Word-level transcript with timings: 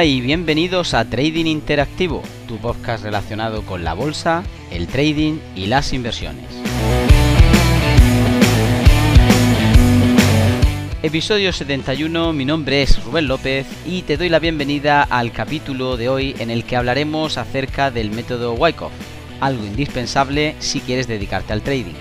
Y 0.00 0.22
bienvenidos 0.22 0.94
a 0.94 1.04
Trading 1.04 1.44
Interactivo, 1.44 2.22
tu 2.48 2.56
podcast 2.56 3.04
relacionado 3.04 3.60
con 3.60 3.84
la 3.84 3.92
bolsa, 3.92 4.42
el 4.70 4.86
trading 4.86 5.34
y 5.54 5.66
las 5.66 5.92
inversiones. 5.92 6.46
Episodio 11.02 11.52
71, 11.52 12.32
mi 12.32 12.46
nombre 12.46 12.80
es 12.80 13.04
Rubén 13.04 13.28
López 13.28 13.66
y 13.86 14.00
te 14.02 14.16
doy 14.16 14.30
la 14.30 14.38
bienvenida 14.38 15.02
al 15.02 15.30
capítulo 15.30 15.98
de 15.98 16.08
hoy 16.08 16.34
en 16.38 16.50
el 16.50 16.64
que 16.64 16.76
hablaremos 16.76 17.36
acerca 17.36 17.90
del 17.90 18.10
método 18.10 18.54
Wyckoff, 18.54 18.92
algo 19.40 19.62
indispensable 19.66 20.56
si 20.58 20.80
quieres 20.80 21.06
dedicarte 21.06 21.52
al 21.52 21.60
trading. 21.60 21.94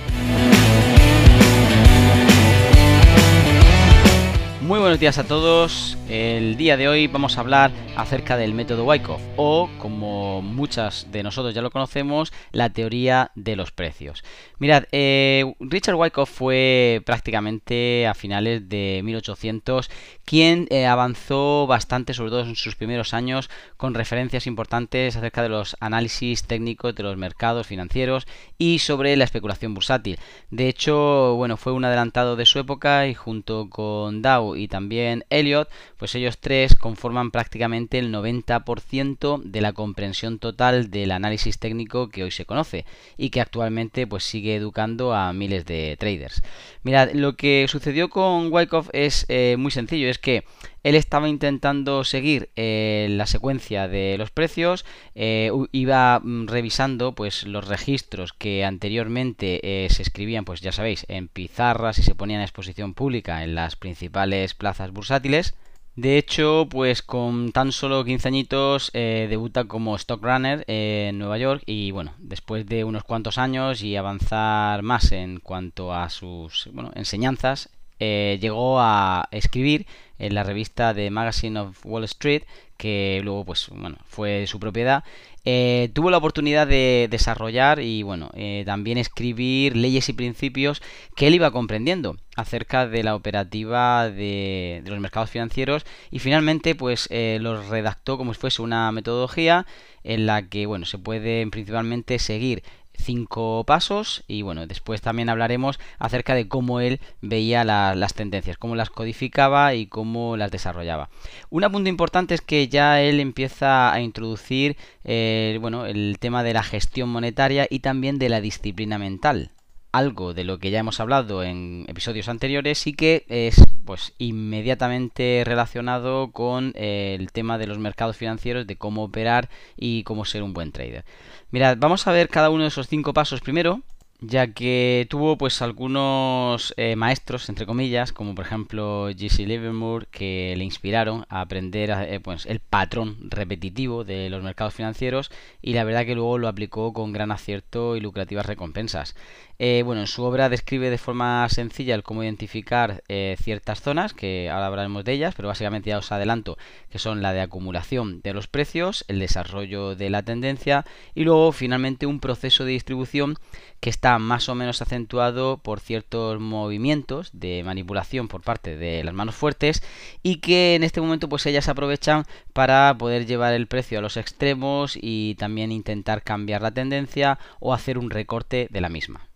Muy 4.61 4.79
buenos 4.79 4.97
días 4.97 5.17
a 5.17 5.25
todos. 5.25 5.97
El 6.11 6.57
día 6.57 6.75
de 6.75 6.89
hoy 6.89 7.07
vamos 7.07 7.37
a 7.37 7.39
hablar 7.39 7.71
acerca 7.95 8.35
del 8.35 8.53
método 8.53 8.83
Wyckoff 8.83 9.21
o, 9.37 9.69
como 9.77 10.41
muchas 10.41 11.07
de 11.09 11.23
nosotros 11.23 11.55
ya 11.55 11.61
lo 11.61 11.71
conocemos, 11.71 12.33
la 12.51 12.69
teoría 12.69 13.31
de 13.35 13.55
los 13.55 13.71
precios. 13.71 14.21
Mirad, 14.59 14.83
eh, 14.91 15.55
Richard 15.61 15.95
Wyckoff 15.95 16.29
fue 16.29 17.01
prácticamente 17.05 18.07
a 18.07 18.13
finales 18.13 18.67
de 18.67 18.99
1800 19.05 19.89
quien 20.25 20.67
eh, 20.69 20.85
avanzó 20.85 21.65
bastante, 21.65 22.13
sobre 22.13 22.31
todo 22.31 22.41
en 22.41 22.55
sus 22.55 22.75
primeros 22.75 23.13
años, 23.13 23.49
con 23.77 23.93
referencias 23.93 24.47
importantes 24.47 25.15
acerca 25.15 25.43
de 25.43 25.49
los 25.49 25.75
análisis 25.79 26.43
técnicos 26.43 26.93
de 26.93 27.03
los 27.03 27.17
mercados 27.17 27.67
financieros 27.67 28.27
y 28.57 28.79
sobre 28.79 29.15
la 29.15 29.23
especulación 29.23 29.73
bursátil. 29.73 30.19
De 30.49 30.67
hecho, 30.67 31.35
bueno, 31.35 31.57
fue 31.57 31.71
un 31.73 31.85
adelantado 31.85 32.35
de 32.35 32.45
su 32.45 32.59
época 32.59 33.07
y 33.07 33.13
junto 33.13 33.69
con 33.69 34.21
Dow 34.21 34.55
y 34.55 34.67
también 34.67 35.25
Elliot, 35.29 35.69
pues 36.01 36.15
ellos 36.15 36.39
tres 36.39 36.73
conforman 36.73 37.29
prácticamente 37.29 37.99
el 37.99 38.11
90% 38.11 39.43
de 39.43 39.61
la 39.61 39.71
comprensión 39.73 40.39
total 40.39 40.89
del 40.89 41.11
análisis 41.11 41.59
técnico 41.59 42.09
que 42.09 42.23
hoy 42.23 42.31
se 42.31 42.45
conoce 42.45 42.85
y 43.17 43.29
que 43.29 43.39
actualmente 43.39 44.07
pues 44.07 44.23
sigue 44.23 44.55
educando 44.55 45.13
a 45.13 45.31
miles 45.31 45.63
de 45.67 45.95
traders. 45.99 46.41
Mirad, 46.81 47.11
lo 47.13 47.35
que 47.35 47.67
sucedió 47.69 48.09
con 48.09 48.51
Wyckoff 48.51 48.89
es 48.93 49.27
eh, 49.29 49.57
muy 49.59 49.69
sencillo, 49.69 50.09
es 50.09 50.17
que 50.17 50.43
él 50.81 50.95
estaba 50.95 51.29
intentando 51.29 52.03
seguir 52.03 52.49
eh, 52.55 53.05
la 53.11 53.27
secuencia 53.27 53.87
de 53.87 54.15
los 54.17 54.31
precios, 54.31 54.85
eh, 55.13 55.51
iba 55.71 56.19
mm, 56.19 56.47
revisando 56.47 57.13
pues 57.13 57.45
los 57.45 57.67
registros 57.67 58.33
que 58.33 58.65
anteriormente 58.65 59.87
se 59.91 60.01
escribían, 60.01 60.45
pues 60.45 60.61
ya 60.61 60.71
sabéis, 60.71 61.05
en 61.09 61.27
pizarras 61.27 61.99
y 61.99 62.01
se 62.01 62.15
ponían 62.15 62.41
a 62.41 62.45
exposición 62.45 62.95
pública 62.95 63.43
en 63.43 63.53
las 63.53 63.75
principales 63.75 64.55
plazas 64.55 64.89
bursátiles. 64.89 65.53
De 65.95 66.17
hecho, 66.17 66.67
pues 66.69 67.01
con 67.01 67.51
tan 67.51 67.73
solo 67.73 68.05
15 68.05 68.27
añitos 68.27 68.91
eh, 68.93 69.27
debuta 69.29 69.65
como 69.65 69.95
stock 69.97 70.23
runner 70.23 70.63
en 70.67 71.19
Nueva 71.19 71.37
York 71.37 71.63
y 71.65 71.91
bueno, 71.91 72.13
después 72.17 72.65
de 72.65 72.85
unos 72.85 73.03
cuantos 73.03 73.37
años 73.37 73.83
y 73.83 73.97
avanzar 73.97 74.83
más 74.83 75.11
en 75.11 75.41
cuanto 75.41 75.93
a 75.93 76.09
sus 76.09 76.69
enseñanzas, 76.95 77.69
eh, 77.99 78.39
llegó 78.41 78.79
a 78.79 79.27
escribir 79.31 79.85
en 80.17 80.33
la 80.33 80.43
revista 80.43 80.93
de 80.93 81.11
Magazine 81.11 81.59
of 81.59 81.85
Wall 81.85 82.05
Street, 82.05 82.43
que 82.77 83.19
luego 83.23 83.43
pues 83.43 83.67
bueno, 83.69 83.97
fue 84.07 84.47
su 84.47 84.59
propiedad 84.59 85.03
eh, 85.43 85.89
tuvo 85.93 86.11
la 86.11 86.17
oportunidad 86.17 86.67
de 86.67 87.07
desarrollar 87.09 87.79
y 87.79 88.03
bueno, 88.03 88.29
eh, 88.35 88.61
también 88.65 88.99
escribir 88.99 89.75
leyes 89.75 90.07
y 90.07 90.13
principios 90.13 90.83
que 91.15 91.27
él 91.27 91.35
iba 91.35 91.51
comprendiendo 91.51 92.17
acerca 92.35 92.87
de 92.87 93.03
la 93.03 93.15
operativa 93.15 94.09
de, 94.09 94.83
los 94.85 94.99
mercados 94.99 95.31
financieros 95.31 95.83
y 96.11 96.19
finalmente 96.19 96.75
pues 96.75 97.07
eh, 97.09 97.39
los 97.41 97.69
redactó 97.69 98.17
como 98.17 98.33
si 98.33 98.39
fuese 98.39 98.61
una 98.61 98.91
metodología 98.91 99.65
en 100.03 100.27
la 100.27 100.47
que 100.47 100.65
bueno 100.67 100.85
se 100.85 100.99
puede 100.99 101.45
principalmente 101.47 102.19
seguir 102.19 102.63
cinco 103.01 103.63
pasos 103.65 104.23
y 104.27 104.41
bueno, 104.41 104.67
después 104.67 105.01
también 105.01 105.29
hablaremos 105.29 105.79
acerca 105.99 106.35
de 106.35 106.47
cómo 106.47 106.79
él 106.79 106.99
veía 107.21 107.63
las 107.63 108.13
tendencias, 108.13 108.57
cómo 108.57 108.75
las 108.75 108.89
codificaba 108.89 109.73
y 109.73 109.87
cómo 109.87 110.37
las 110.37 110.51
desarrollaba. 110.51 111.09
Un 111.49 111.63
punto 111.71 111.89
importante 111.89 112.33
es 112.33 112.41
que 112.41 112.67
ya 112.67 113.01
él 113.01 113.19
empieza 113.19 113.91
a 113.93 114.01
introducir 114.01 114.77
eh, 115.03 115.57
bueno, 115.61 115.85
el 115.85 116.17
tema 116.19 116.43
de 116.43 116.53
la 116.53 116.63
gestión 116.63 117.09
monetaria 117.09 117.67
y 117.69 117.79
también 117.79 118.19
de 118.19 118.29
la 118.29 118.41
disciplina 118.41 118.97
mental 118.97 119.51
algo 119.91 120.33
de 120.33 120.43
lo 120.43 120.59
que 120.59 120.71
ya 120.71 120.79
hemos 120.79 120.99
hablado 120.99 121.43
en 121.43 121.85
episodios 121.87 122.29
anteriores 122.29 122.87
y 122.87 122.93
que 122.93 123.25
es 123.27 123.61
pues 123.85 124.13
inmediatamente 124.17 125.43
relacionado 125.45 126.31
con 126.31 126.73
eh, 126.75 127.15
el 127.19 127.31
tema 127.31 127.57
de 127.57 127.67
los 127.67 127.79
mercados 127.79 128.17
financieros, 128.17 128.67
de 128.67 128.75
cómo 128.75 129.03
operar 129.03 129.49
y 129.77 130.03
cómo 130.03 130.25
ser 130.25 130.43
un 130.43 130.53
buen 130.53 130.71
trader. 130.71 131.05
Mirad, 131.51 131.77
vamos 131.79 132.07
a 132.07 132.11
ver 132.11 132.29
cada 132.29 132.49
uno 132.49 132.63
de 132.63 132.69
esos 132.69 132.87
cinco 132.87 133.13
pasos 133.13 133.41
primero 133.41 133.81
ya 134.21 134.53
que 134.53 135.07
tuvo 135.09 135.35
pues 135.35 135.63
algunos 135.63 136.75
eh, 136.77 136.95
maestros, 136.95 137.49
entre 137.49 137.65
comillas, 137.65 138.13
como 138.13 138.35
por 138.35 138.45
ejemplo 138.45 139.09
Jesse 139.17 139.39
Livermore, 139.39 140.05
que 140.11 140.53
le 140.55 140.63
inspiraron 140.63 141.25
a 141.27 141.41
aprender 141.41 141.89
eh, 141.89 142.19
pues, 142.19 142.45
el 142.45 142.59
patrón 142.59 143.17
repetitivo 143.29 144.03
de 144.03 144.29
los 144.29 144.43
mercados 144.43 144.75
financieros 144.75 145.31
y 145.61 145.73
la 145.73 145.83
verdad 145.83 146.05
que 146.05 146.13
luego 146.13 146.37
lo 146.37 146.47
aplicó 146.47 146.93
con 146.93 147.11
gran 147.13 147.31
acierto 147.31 147.97
y 147.97 147.99
lucrativas 147.99 148.45
recompensas. 148.45 149.15
Eh, 149.63 149.83
bueno, 149.85 150.01
en 150.01 150.07
su 150.07 150.23
obra 150.23 150.49
describe 150.49 150.89
de 150.89 150.97
forma 150.97 151.47
sencilla 151.47 151.93
el 151.93 152.01
cómo 152.01 152.23
identificar 152.23 153.03
ciertas 153.37 153.79
zonas, 153.79 154.13
que 154.13 154.49
ahora 154.49 154.65
hablaremos 154.65 155.03
de 155.03 155.13
ellas, 155.13 155.35
pero 155.35 155.49
básicamente 155.49 155.91
ya 155.91 155.99
os 155.99 156.11
adelanto 156.11 156.57
que 156.89 156.97
son 156.97 157.21
la 157.21 157.31
de 157.31 157.41
acumulación 157.41 158.21
de 158.23 158.33
los 158.33 158.47
precios, 158.47 159.05
el 159.07 159.19
desarrollo 159.19 159.95
de 159.95 160.09
la 160.09 160.23
tendencia 160.23 160.83
y 161.13 161.25
luego 161.25 161.51
finalmente 161.51 162.07
un 162.07 162.19
proceso 162.19 162.65
de 162.65 162.71
distribución 162.71 163.37
que 163.79 163.91
está 163.91 164.17
más 164.17 164.49
o 164.49 164.55
menos 164.55 164.81
acentuado 164.81 165.57
por 165.57 165.79
ciertos 165.79 166.39
movimientos 166.39 167.29
de 167.31 167.61
manipulación 167.63 168.27
por 168.29 168.41
parte 168.41 168.77
de 168.77 169.03
las 169.03 169.13
manos 169.13 169.35
fuertes 169.35 169.83
y 170.23 170.37
que 170.37 170.73
en 170.73 170.83
este 170.83 171.01
momento 171.01 171.29
pues 171.29 171.45
ellas 171.45 171.69
aprovechan 171.69 172.25
para 172.53 172.97
poder 172.97 173.27
llevar 173.27 173.53
el 173.53 173.67
precio 173.67 173.99
a 173.99 174.01
los 174.01 174.17
extremos 174.17 174.97
y 174.99 175.35
también 175.35 175.71
intentar 175.71 176.23
cambiar 176.23 176.63
la 176.63 176.71
tendencia 176.71 177.37
o 177.59 177.75
hacer 177.75 177.99
un 177.99 178.09
recorte 178.09 178.67
de 178.71 178.81
la 178.81 178.89
misma. 178.89 179.30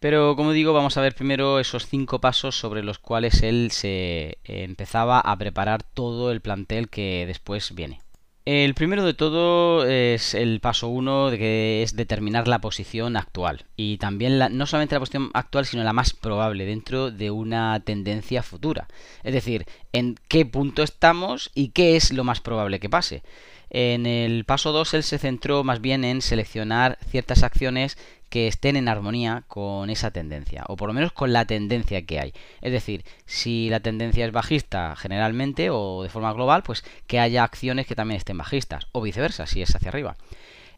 Pero 0.00 0.36
como 0.36 0.52
digo, 0.52 0.72
vamos 0.72 0.96
a 0.96 1.00
ver 1.00 1.14
primero 1.14 1.58
esos 1.58 1.86
cinco 1.86 2.20
pasos 2.20 2.56
sobre 2.56 2.84
los 2.84 2.98
cuales 2.98 3.42
él 3.42 3.70
se 3.72 4.38
empezaba 4.44 5.20
a 5.20 5.36
preparar 5.36 5.82
todo 5.82 6.30
el 6.30 6.40
plantel 6.40 6.88
que 6.88 7.24
después 7.26 7.74
viene. 7.74 8.00
El 8.44 8.72
primero 8.72 9.04
de 9.04 9.12
todo 9.12 9.84
es 9.84 10.32
el 10.32 10.60
paso 10.60 10.88
uno, 10.88 11.28
que 11.30 11.82
es 11.82 11.96
determinar 11.96 12.48
la 12.48 12.62
posición 12.62 13.18
actual. 13.18 13.66
Y 13.76 13.98
también 13.98 14.38
no 14.38 14.64
solamente 14.64 14.94
la 14.94 15.00
posición 15.00 15.30
actual, 15.34 15.66
sino 15.66 15.84
la 15.84 15.92
más 15.92 16.14
probable 16.14 16.64
dentro 16.64 17.10
de 17.10 17.30
una 17.30 17.78
tendencia 17.80 18.42
futura. 18.42 18.88
Es 19.22 19.34
decir, 19.34 19.66
en 19.92 20.14
qué 20.28 20.46
punto 20.46 20.82
estamos 20.82 21.50
y 21.54 21.72
qué 21.72 21.96
es 21.96 22.10
lo 22.10 22.24
más 22.24 22.40
probable 22.40 22.80
que 22.80 22.88
pase. 22.88 23.22
En 23.68 24.06
el 24.06 24.46
paso 24.46 24.72
2 24.72 24.94
él 24.94 25.02
se 25.02 25.18
centró 25.18 25.62
más 25.62 25.82
bien 25.82 26.02
en 26.02 26.22
seleccionar 26.22 26.96
ciertas 27.06 27.42
acciones 27.42 27.98
que 28.28 28.48
estén 28.48 28.76
en 28.76 28.88
armonía 28.88 29.44
con 29.48 29.90
esa 29.90 30.10
tendencia, 30.10 30.64
o 30.68 30.76
por 30.76 30.88
lo 30.88 30.94
menos 30.94 31.12
con 31.12 31.32
la 31.32 31.46
tendencia 31.46 32.04
que 32.04 32.20
hay. 32.20 32.32
Es 32.60 32.72
decir, 32.72 33.04
si 33.26 33.68
la 33.70 33.80
tendencia 33.80 34.26
es 34.26 34.32
bajista 34.32 34.94
generalmente 34.96 35.70
o 35.70 36.02
de 36.02 36.08
forma 36.08 36.32
global, 36.32 36.62
pues 36.62 36.84
que 37.06 37.20
haya 37.20 37.44
acciones 37.44 37.86
que 37.86 37.94
también 37.94 38.18
estén 38.18 38.38
bajistas, 38.38 38.86
o 38.92 39.00
viceversa, 39.00 39.46
si 39.46 39.62
es 39.62 39.74
hacia 39.74 39.88
arriba. 39.88 40.16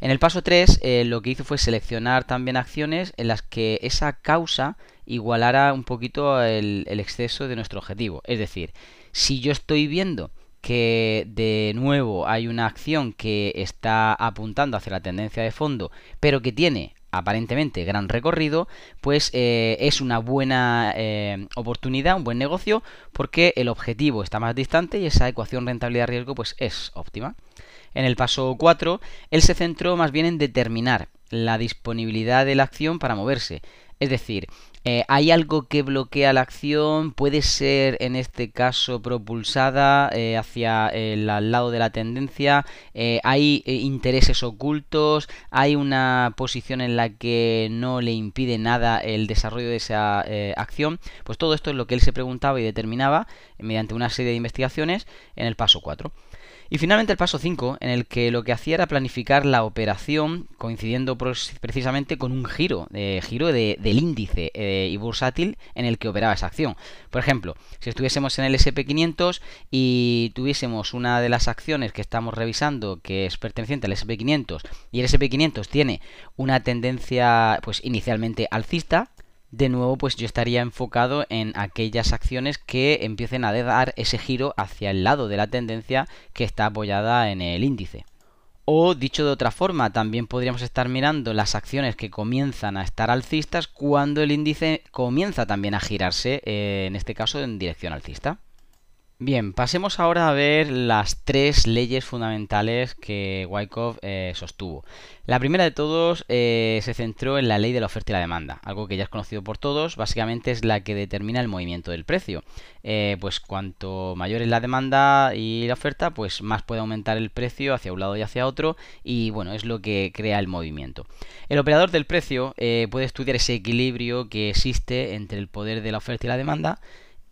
En 0.00 0.10
el 0.10 0.18
paso 0.18 0.42
3 0.42 0.80
eh, 0.82 1.04
lo 1.04 1.20
que 1.20 1.30
hizo 1.30 1.44
fue 1.44 1.58
seleccionar 1.58 2.24
también 2.24 2.56
acciones 2.56 3.12
en 3.16 3.28
las 3.28 3.42
que 3.42 3.78
esa 3.82 4.14
causa 4.14 4.78
igualara 5.04 5.72
un 5.74 5.84
poquito 5.84 6.42
el, 6.42 6.84
el 6.88 7.00
exceso 7.00 7.48
de 7.48 7.56
nuestro 7.56 7.80
objetivo. 7.80 8.22
Es 8.24 8.38
decir, 8.38 8.72
si 9.12 9.40
yo 9.40 9.52
estoy 9.52 9.88
viendo 9.88 10.30
que 10.60 11.24
de 11.26 11.72
nuevo 11.74 12.28
hay 12.28 12.46
una 12.46 12.66
acción 12.66 13.12
que 13.12 13.52
está 13.56 14.14
apuntando 14.14 14.76
hacia 14.76 14.92
la 14.92 15.00
tendencia 15.00 15.42
de 15.42 15.52
fondo, 15.52 15.90
pero 16.20 16.42
que 16.42 16.52
tiene 16.52 16.94
aparentemente 17.10 17.84
gran 17.84 18.08
recorrido, 18.08 18.68
pues 19.00 19.30
eh, 19.32 19.76
es 19.80 20.00
una 20.00 20.18
buena 20.18 20.92
eh, 20.96 21.46
oportunidad, 21.56 22.16
un 22.16 22.24
buen 22.24 22.38
negocio, 22.38 22.82
porque 23.12 23.52
el 23.56 23.68
objetivo 23.68 24.22
está 24.22 24.40
más 24.40 24.54
distante 24.54 24.98
y 24.98 25.06
esa 25.06 25.28
ecuación 25.28 25.66
rentabilidad-riesgo 25.66 26.34
pues 26.34 26.54
es 26.58 26.92
óptima. 26.94 27.34
En 27.94 28.04
el 28.04 28.16
paso 28.16 28.56
4, 28.58 29.00
él 29.30 29.42
se 29.42 29.54
centró 29.54 29.96
más 29.96 30.12
bien 30.12 30.26
en 30.26 30.38
determinar 30.38 31.08
la 31.30 31.58
disponibilidad 31.58 32.46
de 32.46 32.54
la 32.54 32.64
acción 32.64 32.98
para 32.98 33.14
moverse. 33.14 33.62
Es 33.98 34.10
decir, 34.10 34.46
eh, 34.84 35.04
¿Hay 35.08 35.30
algo 35.30 35.68
que 35.68 35.82
bloquea 35.82 36.32
la 36.32 36.40
acción? 36.40 37.12
¿Puede 37.12 37.42
ser 37.42 37.98
en 38.00 38.16
este 38.16 38.50
caso 38.50 39.02
propulsada 39.02 40.08
eh, 40.12 40.38
hacia 40.38 40.88
el 40.88 41.26
lado 41.26 41.70
de 41.70 41.78
la 41.78 41.90
tendencia? 41.90 42.64
Eh, 42.94 43.20
¿Hay 43.22 43.62
intereses 43.66 44.42
ocultos? 44.42 45.28
¿Hay 45.50 45.76
una 45.76 46.32
posición 46.36 46.80
en 46.80 46.96
la 46.96 47.10
que 47.10 47.68
no 47.70 48.00
le 48.00 48.12
impide 48.12 48.56
nada 48.56 48.98
el 48.98 49.26
desarrollo 49.26 49.68
de 49.68 49.76
esa 49.76 50.20
acción? 50.56 50.98
Pues 51.24 51.36
todo 51.36 51.54
esto 51.54 51.70
es 51.70 51.76
lo 51.76 51.86
que 51.86 51.94
él 51.94 52.00
se 52.00 52.14
preguntaba 52.14 52.58
y 52.60 52.64
determinaba 52.64 53.26
mediante 53.58 53.94
una 53.94 54.08
serie 54.08 54.30
de 54.30 54.36
investigaciones 54.36 55.06
en 55.36 55.46
el 55.46 55.56
paso 55.56 55.80
4. 55.82 56.10
Y 56.72 56.78
finalmente 56.78 57.10
el 57.12 57.18
paso 57.18 57.40
5, 57.40 57.78
en 57.80 57.90
el 57.90 58.06
que 58.06 58.30
lo 58.30 58.44
que 58.44 58.52
hacía 58.52 58.74
era 58.74 58.86
planificar 58.86 59.44
la 59.44 59.64
operación 59.64 60.46
coincidiendo 60.56 61.18
precisamente 61.18 62.16
con 62.16 62.30
un 62.30 62.44
giro, 62.44 62.86
eh, 62.94 63.20
giro 63.24 63.48
del 63.48 63.98
índice 63.98 64.52
eh, 64.54 64.88
y 64.88 64.96
bursátil 64.96 65.58
en 65.74 65.84
el 65.84 65.98
que 65.98 66.08
operaba 66.08 66.32
esa 66.32 66.46
acción. 66.46 66.76
Por 67.10 67.20
ejemplo, 67.20 67.56
si 67.80 67.90
estuviésemos 67.90 68.38
en 68.38 68.44
el 68.44 68.54
SP500 68.54 69.40
y 69.72 70.30
tuviésemos 70.36 70.94
una 70.94 71.20
de 71.20 71.28
las 71.28 71.48
acciones 71.48 71.92
que 71.92 72.02
estamos 72.02 72.34
revisando 72.34 73.00
que 73.02 73.26
es 73.26 73.36
perteneciente 73.36 73.88
al 73.88 73.92
SP500 73.92 74.60
y 74.92 75.00
el 75.00 75.08
SP500 75.08 75.66
tiene 75.66 76.00
una 76.36 76.62
tendencia 76.62 77.58
pues 77.64 77.84
inicialmente 77.84 78.46
alcista, 78.48 79.10
de 79.50 79.68
nuevo 79.68 79.96
pues 79.96 80.16
yo 80.16 80.26
estaría 80.26 80.60
enfocado 80.60 81.26
en 81.28 81.52
aquellas 81.56 82.12
acciones 82.12 82.58
que 82.58 83.00
empiecen 83.02 83.44
a 83.44 83.52
dar 83.52 83.92
ese 83.96 84.18
giro 84.18 84.54
hacia 84.56 84.90
el 84.90 85.04
lado 85.04 85.28
de 85.28 85.36
la 85.36 85.48
tendencia 85.48 86.08
que 86.32 86.44
está 86.44 86.66
apoyada 86.66 87.30
en 87.30 87.42
el 87.42 87.64
índice. 87.64 88.04
O 88.64 88.94
dicho 88.94 89.24
de 89.24 89.32
otra 89.32 89.50
forma, 89.50 89.92
también 89.92 90.28
podríamos 90.28 90.62
estar 90.62 90.88
mirando 90.88 91.34
las 91.34 91.56
acciones 91.56 91.96
que 91.96 92.10
comienzan 92.10 92.76
a 92.76 92.84
estar 92.84 93.10
alcistas 93.10 93.66
cuando 93.66 94.22
el 94.22 94.30
índice 94.30 94.84
comienza 94.92 95.46
también 95.46 95.74
a 95.74 95.80
girarse, 95.80 96.40
eh, 96.44 96.84
en 96.86 96.94
este 96.94 97.14
caso 97.14 97.42
en 97.42 97.58
dirección 97.58 97.92
alcista. 97.92 98.38
Bien, 99.22 99.52
pasemos 99.52 100.00
ahora 100.00 100.30
a 100.30 100.32
ver 100.32 100.70
las 100.70 101.22
tres 101.24 101.66
leyes 101.66 102.06
fundamentales 102.06 102.94
que 102.94 103.46
Wyckoff 103.50 103.98
eh, 104.00 104.32
sostuvo. 104.34 104.82
La 105.26 105.38
primera 105.38 105.62
de 105.62 105.72
todos 105.72 106.24
eh, 106.30 106.80
se 106.82 106.94
centró 106.94 107.36
en 107.36 107.46
la 107.46 107.58
ley 107.58 107.74
de 107.74 107.80
la 107.80 107.86
oferta 107.86 108.12
y 108.12 108.14
la 108.14 108.20
demanda, 108.20 108.60
algo 108.64 108.88
que 108.88 108.96
ya 108.96 109.02
es 109.02 109.10
conocido 109.10 109.44
por 109.44 109.58
todos, 109.58 109.96
básicamente 109.96 110.52
es 110.52 110.64
la 110.64 110.80
que 110.80 110.94
determina 110.94 111.38
el 111.38 111.48
movimiento 111.48 111.90
del 111.90 112.06
precio. 112.06 112.42
Eh, 112.82 113.18
pues 113.20 113.40
cuanto 113.40 114.14
mayor 114.16 114.40
es 114.40 114.48
la 114.48 114.60
demanda 114.60 115.34
y 115.34 115.66
la 115.66 115.74
oferta, 115.74 116.14
pues 116.14 116.40
más 116.40 116.62
puede 116.62 116.80
aumentar 116.80 117.18
el 117.18 117.28
precio 117.28 117.74
hacia 117.74 117.92
un 117.92 118.00
lado 118.00 118.16
y 118.16 118.22
hacia 118.22 118.46
otro, 118.46 118.78
y 119.04 119.28
bueno, 119.28 119.52
es 119.52 119.66
lo 119.66 119.82
que 119.82 120.12
crea 120.14 120.38
el 120.38 120.48
movimiento. 120.48 121.04
El 121.50 121.58
operador 121.58 121.90
del 121.90 122.06
precio 122.06 122.54
puede 122.56 123.04
estudiar 123.04 123.36
ese 123.36 123.52
equilibrio 123.52 124.30
que 124.30 124.48
existe 124.48 125.14
entre 125.14 125.36
el 125.36 125.48
poder 125.48 125.82
de 125.82 125.92
la 125.92 125.98
oferta 125.98 126.26
y 126.26 126.28
la 126.28 126.38
demanda, 126.38 126.80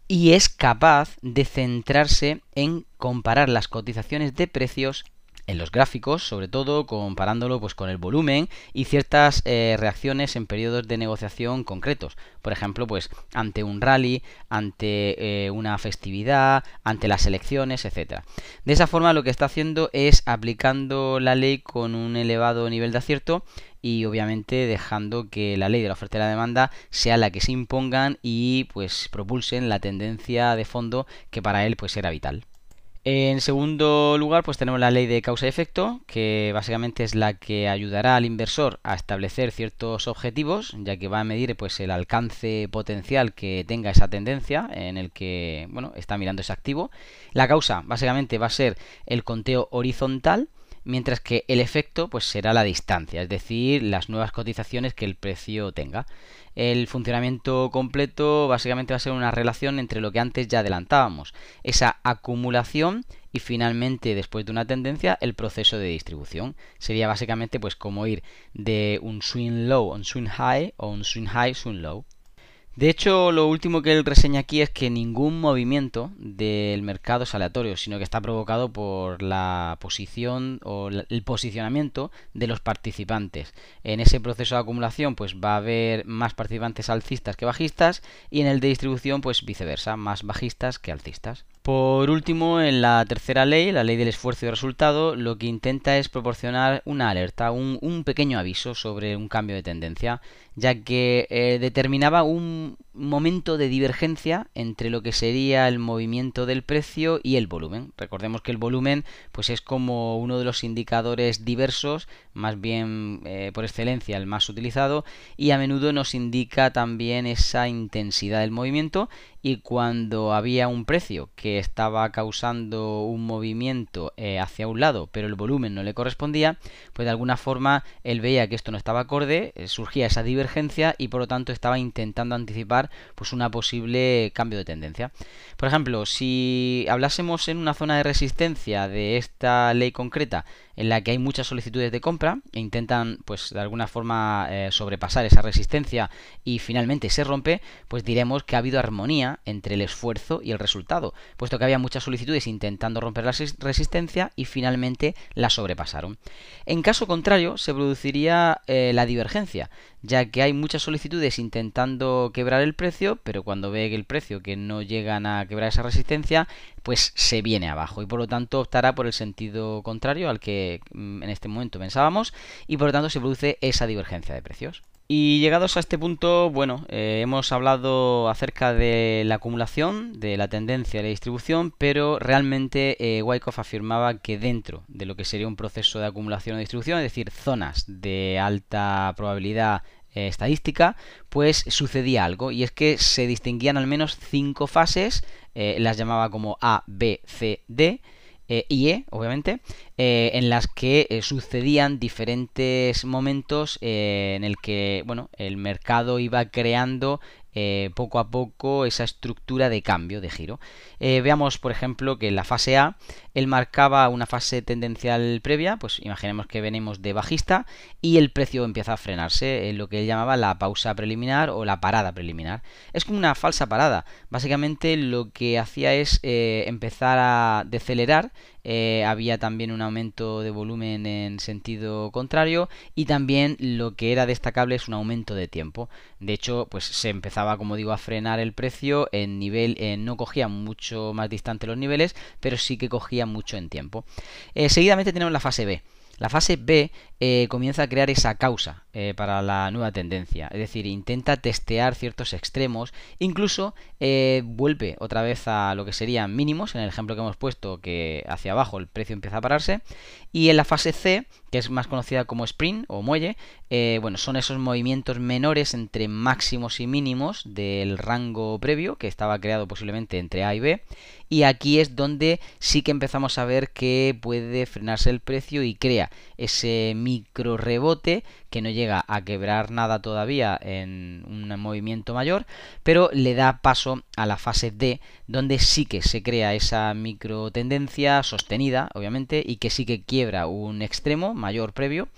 y 0.09 0.33
es 0.33 0.49
capaz 0.49 1.17
de 1.21 1.45
centrarse 1.45 2.41
en 2.55 2.87
comparar 2.97 3.51
las 3.51 3.69
cotizaciones 3.69 4.35
de 4.35 4.47
precios 4.47 5.05
en 5.49 5.57
los 5.59 5.73
gráficos, 5.73 6.23
sobre 6.23 6.47
todo 6.47 6.87
comparándolo 6.87 7.59
pues 7.59 7.75
con 7.75 7.89
el 7.89 7.97
volumen 7.97 8.49
y 8.75 8.85
ciertas 8.85 9.43
eh, 9.47 9.77
reacciones 9.79 10.37
en 10.37 10.47
periodos 10.47 10.87
de 10.87 10.99
negociación 10.99 11.65
concretos. 11.65 12.17
Por 12.43 12.53
ejemplo, 12.53 12.87
pues 12.87 13.09
ante 13.33 13.65
un 13.65 13.81
rally, 13.81 14.23
ante 14.51 15.47
eh, 15.47 15.51
una 15.51 15.77
festividad, 15.79 16.65
ante 16.85 17.09
las 17.09 17.25
elecciones, 17.25 17.87
etcétera. 17.87 18.25
De 18.67 18.75
esa 18.75 18.87
forma 18.87 19.15
lo 19.15 19.23
que 19.23 19.31
está 19.31 19.47
haciendo 19.47 19.89
es 19.95 20.23
aplicando 20.27 21.19
la 21.19 21.35
ley 21.35 21.59
con 21.59 21.95
un 21.95 22.17
elevado 22.17 22.69
nivel 22.69 22.93
de 22.93 22.99
acierto 22.99 23.43
y 23.83 24.05
obviamente 24.05 24.67
dejando 24.67 25.29
que 25.29 25.57
la 25.57 25.69
ley 25.69 25.83
de 25.83 25.89
la 25.89 25.95
oferta 25.95 26.19
y 26.19 26.21
la 26.21 26.29
demanda 26.29 26.71
sea 26.91 27.17
la 27.17 27.31
que 27.31 27.41
se 27.41 27.53
impongan 27.53 28.19
y 28.23 28.65
pues 28.73 29.09
propulsen 29.11 29.69
la 29.69 29.81
tendencia 29.81 30.57
de 30.57 30.65
fondo 30.65 31.07
que 31.31 31.43
para 31.43 31.67
él 31.67 31.77
pues 31.77 31.97
era 31.97 32.11
vital. 32.11 32.45
En 33.11 33.41
segundo 33.41 34.19
lugar, 34.19 34.43
pues 34.43 34.59
tenemos 34.59 34.79
la 34.79 34.91
ley 34.91 35.07
de 35.07 35.23
causa 35.23 35.47
y 35.47 35.49
efecto, 35.49 36.03
que 36.07 36.51
básicamente 36.53 37.05
es 37.05 37.15
la 37.15 37.33
que 37.33 37.67
ayudará 37.67 38.17
al 38.17 38.27
inversor 38.27 38.81
a 38.83 38.95
establecer 38.95 39.51
ciertos 39.51 40.09
objetivos, 40.09 40.77
ya 40.81 40.99
que 40.99 41.09
va 41.09 41.21
a 41.21 41.25
medir 41.25 41.57
pues 41.57 41.81
el 41.81 41.91
alcance 41.91 42.69
potencial 42.71 43.33
que 43.33 43.65
tenga 43.67 43.91
esa 43.91 44.09
tendencia 44.09 44.69
en 44.73 44.99
el 44.99 45.11
que, 45.11 45.69
bueno, 45.71 45.93
está 45.97 46.19
mirando 46.19 46.43
ese 46.43 46.53
activo. 46.53 46.91
La 47.33 47.49
causa 47.49 47.83
básicamente 47.87 48.37
va 48.37 48.47
a 48.47 48.51
ser 48.51 48.77
el 49.07 49.25
conteo 49.25 49.69
horizontal 49.71 50.51
mientras 50.85 51.21
que 51.21 51.45
el 51.49 51.61
efecto 51.61 52.09
pues 52.09 52.25
será 52.25 52.53
la 52.53 52.63
distancia, 52.63 53.23
es 53.23 53.29
decir, 53.29 53.83
las 53.83 54.09
nuevas 54.09 54.33
cotizaciones 54.33 54.95
que 54.95 55.05
el 55.05 55.17
precio 55.17 55.73
tenga. 55.73 56.07
El 56.55 56.89
funcionamiento 56.89 57.71
completo 57.71 58.49
básicamente 58.49 58.93
va 58.93 58.97
a 58.97 59.01
ser 59.01 59.13
una 59.13 59.31
relación 59.31 59.79
entre 59.79 60.01
lo 60.01 60.11
que 60.11 60.21
antes 60.21 60.49
ya 60.49 60.61
adelantábamos, 60.61 61.35
esa 61.63 62.01
acumulación 62.03 63.05
y 63.33 63.39
finalmente 63.39 64.15
después 64.15 64.45
de 64.45 64.53
una 64.53 64.67
tendencia 64.67 65.19
el 65.21 65.35
proceso 65.35 65.79
de 65.79 65.89
distribución. 65.89 66.57
Sería 66.79 67.07
básicamente 67.07 67.61
pues 67.61 67.77
como 67.77 68.07
ir 68.07 68.23
de 68.55 68.99
un 69.03 69.23
swing 69.23 69.69
low 69.69 69.93
a 69.93 69.97
un 69.97 70.05
swing 70.05 70.27
high 70.27 70.75
o 70.77 70.89
un 70.89 71.05
swing 71.05 71.27
high 71.27 71.55
swing 71.55 71.81
low. 71.81 72.05
De 72.79 72.89
hecho, 72.89 73.33
lo 73.33 73.49
último 73.49 73.83
que 73.83 73.91
él 73.91 74.05
reseña 74.05 74.39
aquí 74.39 74.61
es 74.61 74.71
que 74.71 74.89
ningún 74.89 75.41
movimiento 75.41 76.13
del 76.17 76.83
mercado 76.83 77.25
es 77.25 77.35
aleatorio, 77.35 77.77
sino 77.77 77.99
que 77.99 78.05
está 78.05 78.21
provocado 78.21 78.73
por 78.73 79.21
la 79.21 79.77
posición 79.81 80.61
o 80.63 80.89
el 80.89 81.23
posicionamiento 81.25 82.13
de 82.35 82.47
los 82.47 82.61
participantes. 82.61 83.53
En 83.83 83.99
ese 83.99 84.21
proceso 84.21 84.55
de 84.55 84.61
acumulación, 84.61 85.17
pues 85.17 85.39
va 85.39 85.55
a 85.55 85.57
haber 85.57 86.07
más 86.07 86.35
participantes 86.35 86.89
alcistas 86.89 87.37
que 87.37 87.47
bajistas 87.47 88.01
y 88.31 88.43
en 88.43 88.47
el 88.47 88.61
de 88.61 88.69
distribución, 88.69 89.23
pues 89.23 89.45
viceversa, 89.45 89.97
más 89.97 90.23
bajistas 90.23 90.79
que 90.79 90.93
alcistas. 90.93 91.47
Por 91.69 92.09
último, 92.09 92.63
en 92.63 92.81
la 92.81 93.05
tercera 93.07 93.45
ley, 93.45 93.73
la 93.73 93.85
ley 93.85 93.97
del 93.97 94.09
esfuerzo 94.09 94.47
y 94.47 94.49
resultado, 94.49 95.15
lo 95.17 95.37
que 95.37 95.45
intenta 95.45 95.99
es 95.99 96.09
proporcionar 96.09 96.81
una 96.87 97.11
alerta, 97.11 97.51
un, 97.51 98.05
pequeño 98.05 98.39
aviso 98.39 98.75
sobre 98.75 99.17
un 99.17 99.29
cambio 99.29 99.55
de 99.55 99.63
tendencia, 99.63 100.23
ya 100.59 100.83
que 100.83 101.27
eh, 101.31 101.59
determinaba 101.61 102.23
un 102.23 102.77
momento 102.99 103.57
de 103.57 103.69
divergencia 103.69 104.49
entre 104.55 104.91
lo 104.91 105.03
que 105.03 105.13
sería 105.13 105.69
el 105.69 105.79
movimiento 105.79 106.47
del 106.47 106.63
precio 106.63 107.21
y 107.23 107.37
el 107.37 107.47
volumen. 107.47 107.93
Recordemos 107.97 108.43
que 108.43 108.51
el 108.51 108.57
volumen 108.57 109.05
pues 109.33 109.51
es 109.51 109.61
como 109.61 110.19
uno 110.19 110.39
de 110.39 110.45
los 110.45 110.65
indicadores 110.65 111.45
diversos, 111.45 112.09
más 112.35 112.61
bien 112.61 113.23
eh, 113.25 113.51
por 113.55 113.65
excelencia 113.65 114.17
el 114.17 114.27
más 114.27 114.49
utilizado, 114.49 115.05
y 115.37 115.53
a 115.53 115.59
menudo 115.59 115.93
nos 115.93 116.15
indica 116.15 116.73
también 116.73 117.27
esa 117.27 117.69
intensidad 117.69 118.41
del 118.41 118.51
movimiento 118.51 119.09
y 119.41 119.59
cuando 119.59 120.33
había 120.33 120.67
un 120.69 120.85
precio 120.85 121.31
que 121.37 121.59
estaba 121.59 122.11
causando 122.11 123.03
un 123.03 123.25
movimiento 123.25 124.13
eh, 124.17 124.41
hacia 124.41 124.67
un 124.67 124.81
lado 124.81 125.09
pero 125.13 125.29
el 125.29 125.35
volumen 125.35 125.75
no 125.75 125.83
le 125.83 125.95
correspondía, 125.95 126.59
pues 126.93 127.07
de 127.07 127.11
alguna 127.11 127.37
forma 127.37 127.85
él 128.03 128.21
veía 128.21 128.49
que 128.49 128.57
esto 128.57 128.73
no 128.73 128.79
estaba 128.79 129.01
acorde, 129.01 129.53
eh, 129.55 129.69
surgía 129.69 130.07
esa 130.07 130.23
divergencia 130.23 130.95
y 130.99 131.09
por 131.09 131.21
lo 131.21 131.29
tanto 131.29 131.53
estaba 131.53 131.79
intentando 131.79 132.35
anticipar 132.35 132.88
pues 133.15 133.33
una 133.33 133.51
posible 133.51 134.33
cambio 134.35 134.59
de 134.59 134.65
tendencia. 134.65 135.13
Por 135.57 135.69
ejemplo, 135.69 136.07
si 136.07 136.87
hablásemos 136.89 137.49
en 137.49 137.59
una 137.59 137.75
zona 137.75 137.97
de 137.97 138.03
resistencia 138.03 138.89
de 138.89 139.17
esta 139.17 139.75
ley 139.75 139.93
concreta 139.93 140.45
en 140.79 140.89
la 140.89 141.01
que 141.01 141.11
hay 141.11 141.19
muchas 141.19 141.49
solicitudes 141.49 141.91
de 141.91 142.01
compra 142.01 142.39
e 142.53 142.61
intentan 142.61 143.19
pues 143.25 143.51
de 143.51 143.59
alguna 143.59 143.89
forma 143.89 144.47
eh, 144.49 144.69
sobrepasar 144.71 145.27
esa 145.27 145.43
resistencia 145.43 146.09
y 146.45 146.61
finalmente 146.61 147.11
se 147.11 147.25
rompe, 147.25 147.61
pues 147.89 148.05
diremos 148.05 148.45
que 148.45 148.55
ha 148.55 148.61
habido 148.61 148.79
armonía 148.79 149.41
entre 149.45 149.75
el 149.75 149.83
esfuerzo 149.83 150.41
y 150.41 150.53
el 150.53 150.61
resultado, 150.61 151.15
puesto 151.37 151.59
que 151.59 151.65
había 151.65 151.81
muchas 151.81 152.05
solicitudes 152.05 152.47
intentando 152.47 153.01
romper 153.01 153.25
la 153.25 153.35
resistencia 153.59 154.31
y 154.37 154.45
finalmente 154.45 155.17
la 155.35 155.51
sobrepasaron. 155.51 156.19
En 156.65 156.83
caso 156.83 157.09
contrario, 157.09 157.59
se 157.59 157.75
produciría 157.75 158.61
eh, 158.69 158.93
la 158.95 159.05
divergencia, 159.05 159.71
ya 160.03 160.27
que 160.27 160.43
hay 160.43 160.53
muchas 160.53 160.83
solicitudes 160.83 161.39
intentando 161.39 162.31
quebrar 162.33 162.63
el 162.63 162.75
precio, 162.75 163.19
pero 163.25 163.43
cuando 163.43 163.71
ve 163.71 163.89
que 163.89 163.95
el 163.95 164.05
precio 164.05 164.43
que 164.43 164.57
no 164.57 164.83
llegan 164.83 165.27
a 165.27 165.47
quebrar 165.47 165.69
esa 165.69 165.83
resistencia, 165.83 166.49
pues 166.83 167.13
se 167.15 167.43
viene 167.43 167.69
abajo 167.69 168.03
y 168.03 168.07
por 168.07 168.19
lo 168.19 168.27
tanto 168.27 168.61
optará 168.61 168.95
por 168.95 169.07
el 169.07 169.13
sentido 169.13 169.83
contrario 169.83 170.31
al 170.31 170.41
que 170.41 170.81
mm, 170.93 171.23
en 171.23 171.31
este 171.31 171.49
momento 171.49 171.79
pensábamos 171.79 172.33
y 172.67 172.77
por 172.77 172.89
lo 172.89 172.93
tanto 172.93 173.11
se 173.11 173.21
produce 173.21 173.59
esa 173.61 173.87
divergencia 173.87 174.35
de 174.35 174.43
precios. 174.43 174.83
Y 175.11 175.41
llegados 175.41 175.79
a 175.79 175.81
este 175.81 175.97
punto, 175.97 176.51
bueno, 176.51 176.85
eh, 176.91 177.21
hemos 177.23 177.51
hablado 177.51 178.29
acerca 178.29 178.75
de 178.75 179.23
la 179.25 179.37
acumulación, 179.37 180.21
de 180.21 180.37
la 180.37 180.49
tendencia 180.49 181.01
de 181.01 181.05
la 181.05 181.09
distribución, 181.09 181.73
pero 181.79 182.19
realmente 182.19 182.97
eh, 183.01 183.23
Wyckoff 183.23 183.59
afirmaba 183.59 184.19
que 184.19 184.39
dentro 184.39 184.85
de 184.87 185.07
lo 185.07 185.17
que 185.17 185.25
sería 185.25 185.49
un 185.49 185.57
proceso 185.57 185.99
de 185.99 186.05
acumulación 186.05 186.57
o 186.57 186.59
distribución, 186.59 186.99
es 186.99 187.05
decir, 187.05 187.31
zonas 187.31 187.87
de 187.89 188.39
alta 188.39 189.15
probabilidad 189.17 189.83
eh, 190.15 190.29
estadística, 190.29 190.95
pues 191.31 191.65
sucedía 191.69 192.27
algo. 192.27 192.51
Y 192.51 192.63
es 192.63 192.71
que 192.71 192.99
se 192.99 193.27
distinguían 193.27 193.79
al 193.79 193.87
menos 193.87 194.19
cinco 194.19 194.67
fases, 194.67 195.25
las 195.55 195.97
llamaba 195.97 196.31
como 196.31 196.57
A, 196.61 196.85
B, 196.87 197.21
C, 197.25 197.65
D, 197.67 198.01
eh, 198.49 198.65
y 198.69 198.89
E, 198.89 199.05
obviamente, 199.11 199.61
eh, 199.99 200.31
en 200.35 200.49
las 200.49 200.67
que 200.67 201.07
eh, 201.11 201.23
sucedían 201.23 201.99
diferentes 201.99 203.05
momentos 203.05 203.79
en 203.83 204.43
el 204.43 204.57
que 204.57 205.03
bueno, 205.07 205.29
el 205.37 205.57
mercado 205.57 206.19
iba 206.19 206.47
creando 206.47 207.21
eh, 207.61 207.91
poco 207.97 208.21
a 208.21 208.31
poco 208.31 208.87
esa 208.87 209.03
estructura 209.03 209.69
de 209.69 209.83
cambio 209.83 210.21
de 210.21 210.31
giro. 210.31 210.61
Eh, 211.01 211.21
veamos, 211.23 211.59
por 211.59 211.73
ejemplo, 211.73 212.17
que 212.17 212.29
en 212.29 212.37
la 212.37 212.45
fase 212.45 212.79
A 212.79 212.97
él 213.35 213.49
marcaba 213.49 214.09
una 214.09 214.27
fase 214.27 214.63
tendencial 214.63 215.41
previa, 215.43 215.77
pues 215.77 215.99
imaginemos 216.01 216.47
que 216.47 216.61
venimos 216.61 217.03
de 217.03 217.13
bajista 217.13 217.67
y 218.01 218.19
el 218.19 218.31
precio 218.31 218.65
empieza 218.65 218.93
a 218.93 218.97
frenarse, 218.97 219.71
en 219.71 219.79
lo 219.79 219.89
que 219.89 220.01
él 220.01 220.07
llamaba 220.07 220.37
la 220.37 220.59
pausa 220.59 220.95
preliminar 220.95 221.51
o 221.51 221.65
la 221.65 221.81
parada 221.81 222.13
preliminar. 222.13 222.63
Es 222.93 223.05
como 223.05 223.19
una 223.19 223.35
falsa 223.35 223.67
parada. 223.67 224.05
Básicamente 224.31 224.97
lo 224.97 225.31
que 225.31 225.59
hacía 225.59 225.95
es 225.95 226.21
eh, 226.23 226.65
empezar 226.69 227.19
a 227.21 227.65
decelerar 227.67 228.33
había 229.07 229.39
también 229.39 229.73
un 229.73 229.81
aumento 229.81 230.43
de 230.43 230.51
volumen 230.51 231.07
en 231.07 231.41
sentido 231.41 232.11
contrario 232.11 232.69
y 232.95 233.07
también 233.07 233.57
lo 233.59 233.95
que 233.97 234.13
era 234.13 234.27
destacable 234.27 234.75
es 234.75 234.89
un 234.89 234.95
aumento 234.95 235.35
de 235.35 235.49
tiempo. 235.49 235.89
De 236.21 236.33
hecho, 236.33 236.67
pues 236.71 236.85
se 236.85 237.11
empezaba, 237.11 237.57
como 237.57 237.77
digo, 237.77 237.93
a 237.93 237.99
frenar 237.99 238.41
el 238.41 238.53
precio 238.53 239.09
en 239.13 239.39
nivel, 239.39 239.77
eh, 239.79 239.97
no 239.97 240.17
cogía 240.17 240.49
mucho 240.49 241.13
más 241.15 241.31
distante 241.31 241.67
los 241.67 241.79
niveles, 241.79 242.17
pero 242.41 242.57
sí 242.57 242.77
que 242.77 242.89
cogía 242.89 243.27
mucho 243.27 243.57
en 243.57 243.69
tiempo. 243.69 244.05
Eh, 244.55 244.69
seguidamente 244.69 245.13
tenemos 245.13 245.33
la 245.33 245.41
fase 245.41 245.65
B. 245.65 245.83
La 246.19 246.29
fase 246.29 246.57
B 246.57 246.91
eh, 247.21 247.47
comienza 247.49 247.85
a 247.85 247.89
crear 247.89 248.11
esa 248.11 248.35
causa 248.35 248.85
eh, 249.01 249.15
para 249.15 249.43
la 249.43 249.71
nueva 249.71 249.93
tendencia, 249.93 250.49
es 250.49 250.59
decir, 250.59 250.85
intenta 250.85 251.37
testear 251.37 251.95
ciertos 251.95 252.33
extremos, 252.33 252.93
incluso 253.21 253.77
eh, 254.01 254.43
vuelve 254.45 254.97
otra 254.99 255.23
vez 255.23 255.47
a 255.47 255.73
lo 255.77 255.85
que 255.85 255.93
serían 255.93 256.35
mínimos, 256.35 256.75
en 256.75 256.81
el 256.81 256.89
ejemplo 256.89 257.15
que 257.15 257.21
hemos 257.21 257.37
puesto, 257.37 257.81
que 257.81 258.25
hacia 258.27 258.51
abajo 258.51 258.77
el 258.79 258.89
precio 258.89 259.13
empieza 259.13 259.37
a 259.37 259.41
pararse, 259.41 259.83
y 260.33 260.49
en 260.49 260.57
la 260.57 260.65
fase 260.65 260.93
C, 260.93 261.27
que 261.53 261.59
es 261.59 261.71
más 261.71 261.87
conocida 261.87 262.25
como 262.25 262.43
sprint 262.45 262.87
o 262.89 263.03
muelle, 263.03 263.37
bueno, 264.01 264.19
son 264.19 264.35
esos 264.37 264.59
movimientos 264.59 265.21
menores 265.21 265.75
entre 265.75 266.09
máximos 266.09 266.81
y 266.81 266.89
mínimos 266.89 267.43
del 267.45 267.99
rango 267.99 268.59
previo, 268.59 268.97
que 268.97 269.07
estaba 269.07 269.39
creado 269.39 269.69
posiblemente 269.69 270.19
entre 270.19 270.43
A 270.43 270.57
y 270.57 270.61
B, 270.61 270.83
y 271.29 271.43
aquí 271.43 271.79
es 271.79 271.95
donde 271.95 272.41
sí 272.59 272.83
que 272.83 272.91
empezamos 272.91 273.39
a 273.39 273.45
ver 273.45 273.71
que 273.71 274.19
puede 274.21 274.67
frenarse 274.67 275.11
el 275.11 275.21
precio 275.21 275.63
y 275.63 275.75
crea 275.75 276.11
ese 276.37 276.95
micro 276.97 277.57
rebote 277.57 278.25
que 278.51 278.63
no 278.63 278.71
llega 278.71 278.88
a 278.91 279.25
quebrar 279.25 279.71
nada 279.71 280.01
todavía 280.01 280.59
en 280.61 281.25
un 281.27 281.49
movimiento 281.61 282.15
mayor, 282.15 282.47
pero 282.83 283.11
le 283.13 283.35
da 283.35 283.61
paso 283.63 284.03
a 284.17 284.27
la 284.27 284.37
fase 284.37 284.71
D, 284.71 285.01
donde 285.27 285.59
sí 285.59 285.87
que 285.87 286.03
se 286.03 286.23
crea 286.23 286.55
esa 286.55 286.93
micro 286.95 287.51
tendencia 287.51 288.23
sostenida, 288.23 288.89
obviamente, 288.95 289.43
y 289.45 289.57
que 289.57 289.71
sí 289.71 289.87
que 289.87 290.03
quiebra 290.03 290.47
un 290.47 290.83
extremo 290.83 291.35
mayor 291.35 291.73
previo 291.73 292.09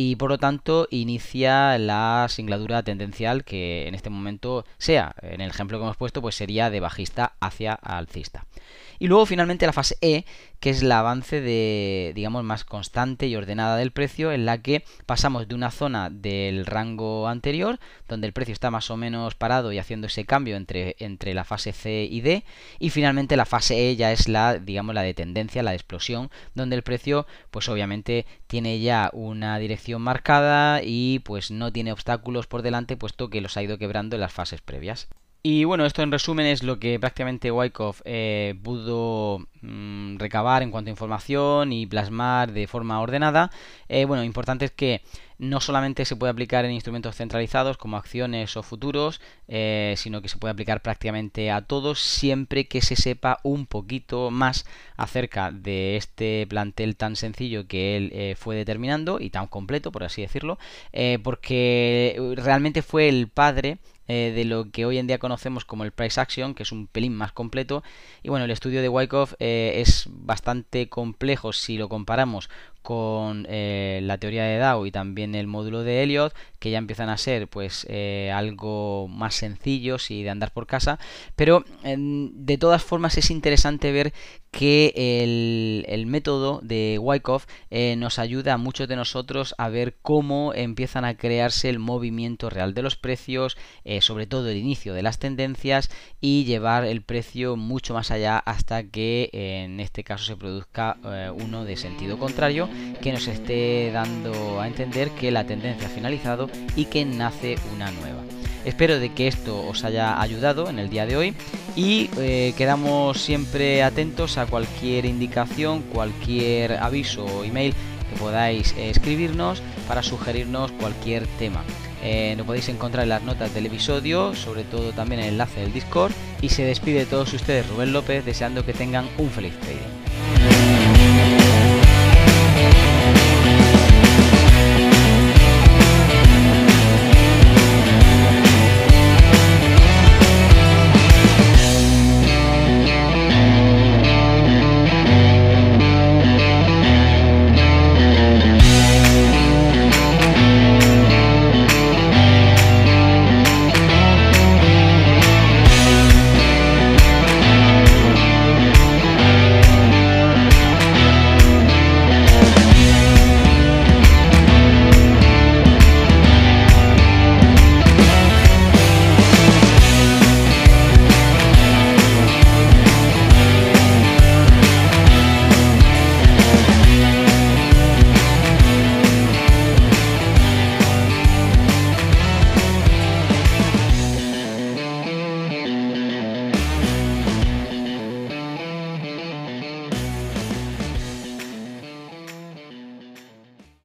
y 0.00 0.14
por 0.14 0.30
lo 0.30 0.38
tanto 0.38 0.86
inicia 0.92 1.76
la 1.76 2.26
singladura 2.28 2.84
tendencial 2.84 3.42
que 3.42 3.88
en 3.88 3.96
este 3.96 4.10
momento 4.10 4.64
sea, 4.76 5.12
en 5.22 5.40
el 5.40 5.50
ejemplo 5.50 5.78
que 5.78 5.84
hemos 5.84 5.96
puesto, 5.96 6.22
pues 6.22 6.36
sería 6.36 6.70
de 6.70 6.78
bajista 6.78 7.32
hacia 7.40 7.74
alcista. 7.74 8.46
Y 9.00 9.08
luego 9.08 9.26
finalmente 9.26 9.66
la 9.66 9.72
fase 9.72 9.96
E, 10.00 10.24
que 10.60 10.70
es 10.70 10.82
el 10.82 10.92
avance 10.92 11.40
de, 11.40 12.12
digamos, 12.14 12.44
más 12.44 12.64
constante 12.64 13.26
y 13.26 13.36
ordenada 13.36 13.76
del 13.76 13.92
precio, 13.92 14.32
en 14.32 14.46
la 14.46 14.58
que 14.62 14.84
pasamos 15.06 15.48
de 15.48 15.54
una 15.54 15.70
zona 15.70 16.10
del 16.10 16.66
rango 16.66 17.28
anterior, 17.28 17.78
donde 18.08 18.26
el 18.26 18.32
precio 18.32 18.52
está 18.52 18.70
más 18.70 18.90
o 18.90 18.96
menos 18.96 19.34
parado 19.34 19.72
y 19.72 19.78
haciendo 19.78 20.08
ese 20.08 20.24
cambio 20.24 20.56
entre, 20.56 20.96
entre 20.98 21.34
la 21.34 21.44
fase 21.44 21.72
C 21.72 22.08
y 22.10 22.20
D, 22.20 22.44
y 22.78 22.90
finalmente 22.90 23.36
la 23.36 23.46
fase 23.46 23.90
E 23.90 23.96
ya 23.96 24.12
es 24.12 24.28
la, 24.28 24.58
digamos, 24.58 24.94
la 24.94 25.02
de 25.02 25.14
tendencia, 25.14 25.62
la 25.62 25.70
de 25.70 25.76
explosión, 25.76 26.30
donde 26.54 26.76
el 26.76 26.82
precio, 26.82 27.26
pues 27.50 27.68
obviamente 27.68 28.26
tiene 28.46 28.80
ya 28.80 29.10
una 29.12 29.58
dirección 29.58 30.02
marcada 30.02 30.80
y 30.82 31.20
pues 31.20 31.50
no 31.50 31.72
tiene 31.72 31.92
obstáculos 31.92 32.46
por 32.46 32.62
delante, 32.62 32.96
puesto 32.96 33.30
que 33.30 33.40
los 33.40 33.56
ha 33.56 33.62
ido 33.62 33.78
quebrando 33.78 34.16
en 34.16 34.20
las 34.20 34.32
fases 34.32 34.60
previas. 34.60 35.08
Y 35.40 35.62
bueno, 35.62 35.86
esto 35.86 36.02
en 36.02 36.10
resumen 36.10 36.46
es 36.46 36.64
lo 36.64 36.80
que 36.80 36.98
prácticamente 36.98 37.52
Wyckoff 37.52 38.02
eh, 38.04 38.56
pudo 38.64 39.46
mm, 39.62 40.16
recabar 40.18 40.64
en 40.64 40.72
cuanto 40.72 40.88
a 40.88 40.90
información 40.90 41.72
y 41.72 41.86
plasmar 41.86 42.52
de 42.52 42.66
forma 42.66 43.00
ordenada. 43.00 43.52
Eh, 43.88 44.04
bueno, 44.04 44.24
importante 44.24 44.64
es 44.64 44.72
que 44.72 45.00
no 45.38 45.60
solamente 45.60 46.04
se 46.04 46.16
puede 46.16 46.32
aplicar 46.32 46.64
en 46.64 46.72
instrumentos 46.72 47.14
centralizados 47.14 47.76
como 47.76 47.96
acciones 47.96 48.56
o 48.56 48.64
futuros, 48.64 49.20
eh, 49.46 49.94
sino 49.96 50.20
que 50.22 50.28
se 50.28 50.38
puede 50.38 50.50
aplicar 50.50 50.82
prácticamente 50.82 51.52
a 51.52 51.62
todos 51.62 52.00
siempre 52.00 52.66
que 52.66 52.82
se 52.82 52.96
sepa 52.96 53.38
un 53.44 53.66
poquito 53.66 54.32
más 54.32 54.66
acerca 54.96 55.52
de 55.52 55.96
este 55.96 56.48
plantel 56.48 56.96
tan 56.96 57.14
sencillo 57.14 57.68
que 57.68 57.96
él 57.96 58.36
fue 58.36 58.56
determinando 58.56 59.20
y 59.20 59.30
tan 59.30 59.46
completo, 59.46 59.92
por 59.92 60.02
así 60.02 60.22
decirlo, 60.22 60.58
porque 61.22 62.34
realmente 62.36 62.82
fue 62.82 63.08
el 63.08 63.28
padre 63.28 63.78
eh, 64.08 64.32
de 64.34 64.44
lo 64.44 64.70
que 64.70 64.86
hoy 64.86 64.98
en 64.98 65.06
día 65.06 65.18
conocemos 65.18 65.64
como 65.64 65.84
el 65.84 65.92
price 65.92 66.20
action, 66.20 66.54
que 66.54 66.62
es 66.62 66.72
un 66.72 66.86
pelín 66.86 67.14
más 67.14 67.32
completo. 67.32 67.82
Y 68.22 68.30
bueno, 68.30 68.46
el 68.46 68.50
estudio 68.50 68.82
de 68.82 68.88
Wyckoff 68.88 69.34
eh, 69.38 69.74
es 69.76 70.06
bastante 70.08 70.88
complejo 70.88 71.52
si 71.52 71.78
lo 71.78 71.88
comparamos 71.88 72.48
con 72.82 73.46
eh, 73.50 74.00
la 74.02 74.16
teoría 74.16 74.44
de 74.44 74.58
Dow 74.58 74.86
y 74.86 74.90
también 74.90 75.34
el 75.34 75.46
módulo 75.46 75.82
de 75.82 76.02
Elliot, 76.02 76.34
que 76.58 76.70
ya 76.70 76.78
empiezan 76.78 77.10
a 77.10 77.18
ser 77.18 77.46
pues 77.46 77.86
algo 78.32 79.08
más 79.08 79.34
sencillos 79.34 80.10
y 80.10 80.22
de 80.22 80.30
andar 80.30 80.52
por 80.52 80.66
casa. 80.66 80.98
Pero 81.36 81.64
de 81.84 82.58
todas 82.58 82.82
formas 82.82 83.18
es 83.18 83.30
interesante 83.30 83.92
ver 83.92 84.14
que 84.50 85.84
el, 85.88 86.06
método 86.06 86.60
de 86.62 86.98
Wyckoff 87.00 87.46
eh, 87.70 87.94
nos 87.96 88.18
ayuda 88.18 88.54
a 88.54 88.58
muchos 88.58 88.88
de 88.88 88.96
nosotros 88.96 89.54
a 89.58 89.68
ver 89.68 89.96
cómo 90.00 90.54
empiezan 90.54 91.04
a 91.04 91.16
crearse 91.16 91.68
el 91.68 91.78
movimiento 91.78 92.48
real 92.48 92.72
de 92.72 92.82
los 92.82 92.96
precios, 92.96 93.56
eh, 93.84 94.00
sobre 94.00 94.26
todo 94.26 94.48
el 94.48 94.56
inicio 94.56 94.94
de 94.94 95.02
las 95.02 95.18
tendencias 95.18 95.90
y 96.20 96.44
llevar 96.44 96.84
el 96.84 97.02
precio 97.02 97.56
mucho 97.56 97.94
más 97.94 98.10
allá 98.10 98.38
hasta 98.38 98.84
que 98.84 99.28
en 99.32 99.80
este 99.80 100.02
caso 100.02 100.24
se 100.24 100.36
produzca 100.36 100.96
eh, 101.04 101.30
uno 101.32 101.64
de 101.64 101.76
sentido 101.76 102.18
contrario 102.18 102.68
que 103.02 103.12
nos 103.12 103.28
esté 103.28 103.90
dando 103.92 104.60
a 104.60 104.66
entender 104.66 105.10
que 105.10 105.30
la 105.30 105.44
tendencia 105.44 105.88
ha 105.88 105.90
finalizado 105.90 106.48
y 106.74 106.86
que 106.86 107.04
nace 107.04 107.56
una 107.74 107.90
nueva. 107.90 108.37
Espero 108.64 108.98
de 108.98 109.12
que 109.12 109.28
esto 109.28 109.66
os 109.66 109.84
haya 109.84 110.20
ayudado 110.20 110.68
en 110.68 110.78
el 110.78 110.90
día 110.90 111.06
de 111.06 111.16
hoy 111.16 111.34
y 111.76 112.10
eh, 112.18 112.54
quedamos 112.56 113.20
siempre 113.20 113.82
atentos 113.82 114.38
a 114.38 114.46
cualquier 114.46 115.04
indicación, 115.04 115.82
cualquier 115.82 116.72
aviso 116.74 117.24
o 117.24 117.44
email 117.44 117.74
que 118.10 118.18
podáis 118.18 118.74
escribirnos 118.76 119.62
para 119.86 120.02
sugerirnos 120.02 120.72
cualquier 120.72 121.26
tema. 121.38 121.62
Eh, 122.02 122.34
lo 122.36 122.44
podéis 122.44 122.68
encontrar 122.68 123.04
en 123.04 123.10
las 123.10 123.22
notas 123.22 123.52
del 123.54 123.66
episodio, 123.66 124.34
sobre 124.34 124.64
todo 124.64 124.92
también 124.92 125.20
en 125.20 125.26
el 125.26 125.32
enlace 125.32 125.60
del 125.60 125.72
Discord. 125.72 126.12
Y 126.40 126.50
se 126.50 126.64
despide 126.64 127.00
de 127.00 127.06
todos 127.06 127.32
ustedes 127.32 127.68
Rubén 127.68 127.92
López 127.92 128.24
deseando 128.24 128.64
que 128.64 128.72
tengan 128.72 129.08
un 129.18 129.30
feliz 129.30 129.58
trading. 129.60 129.97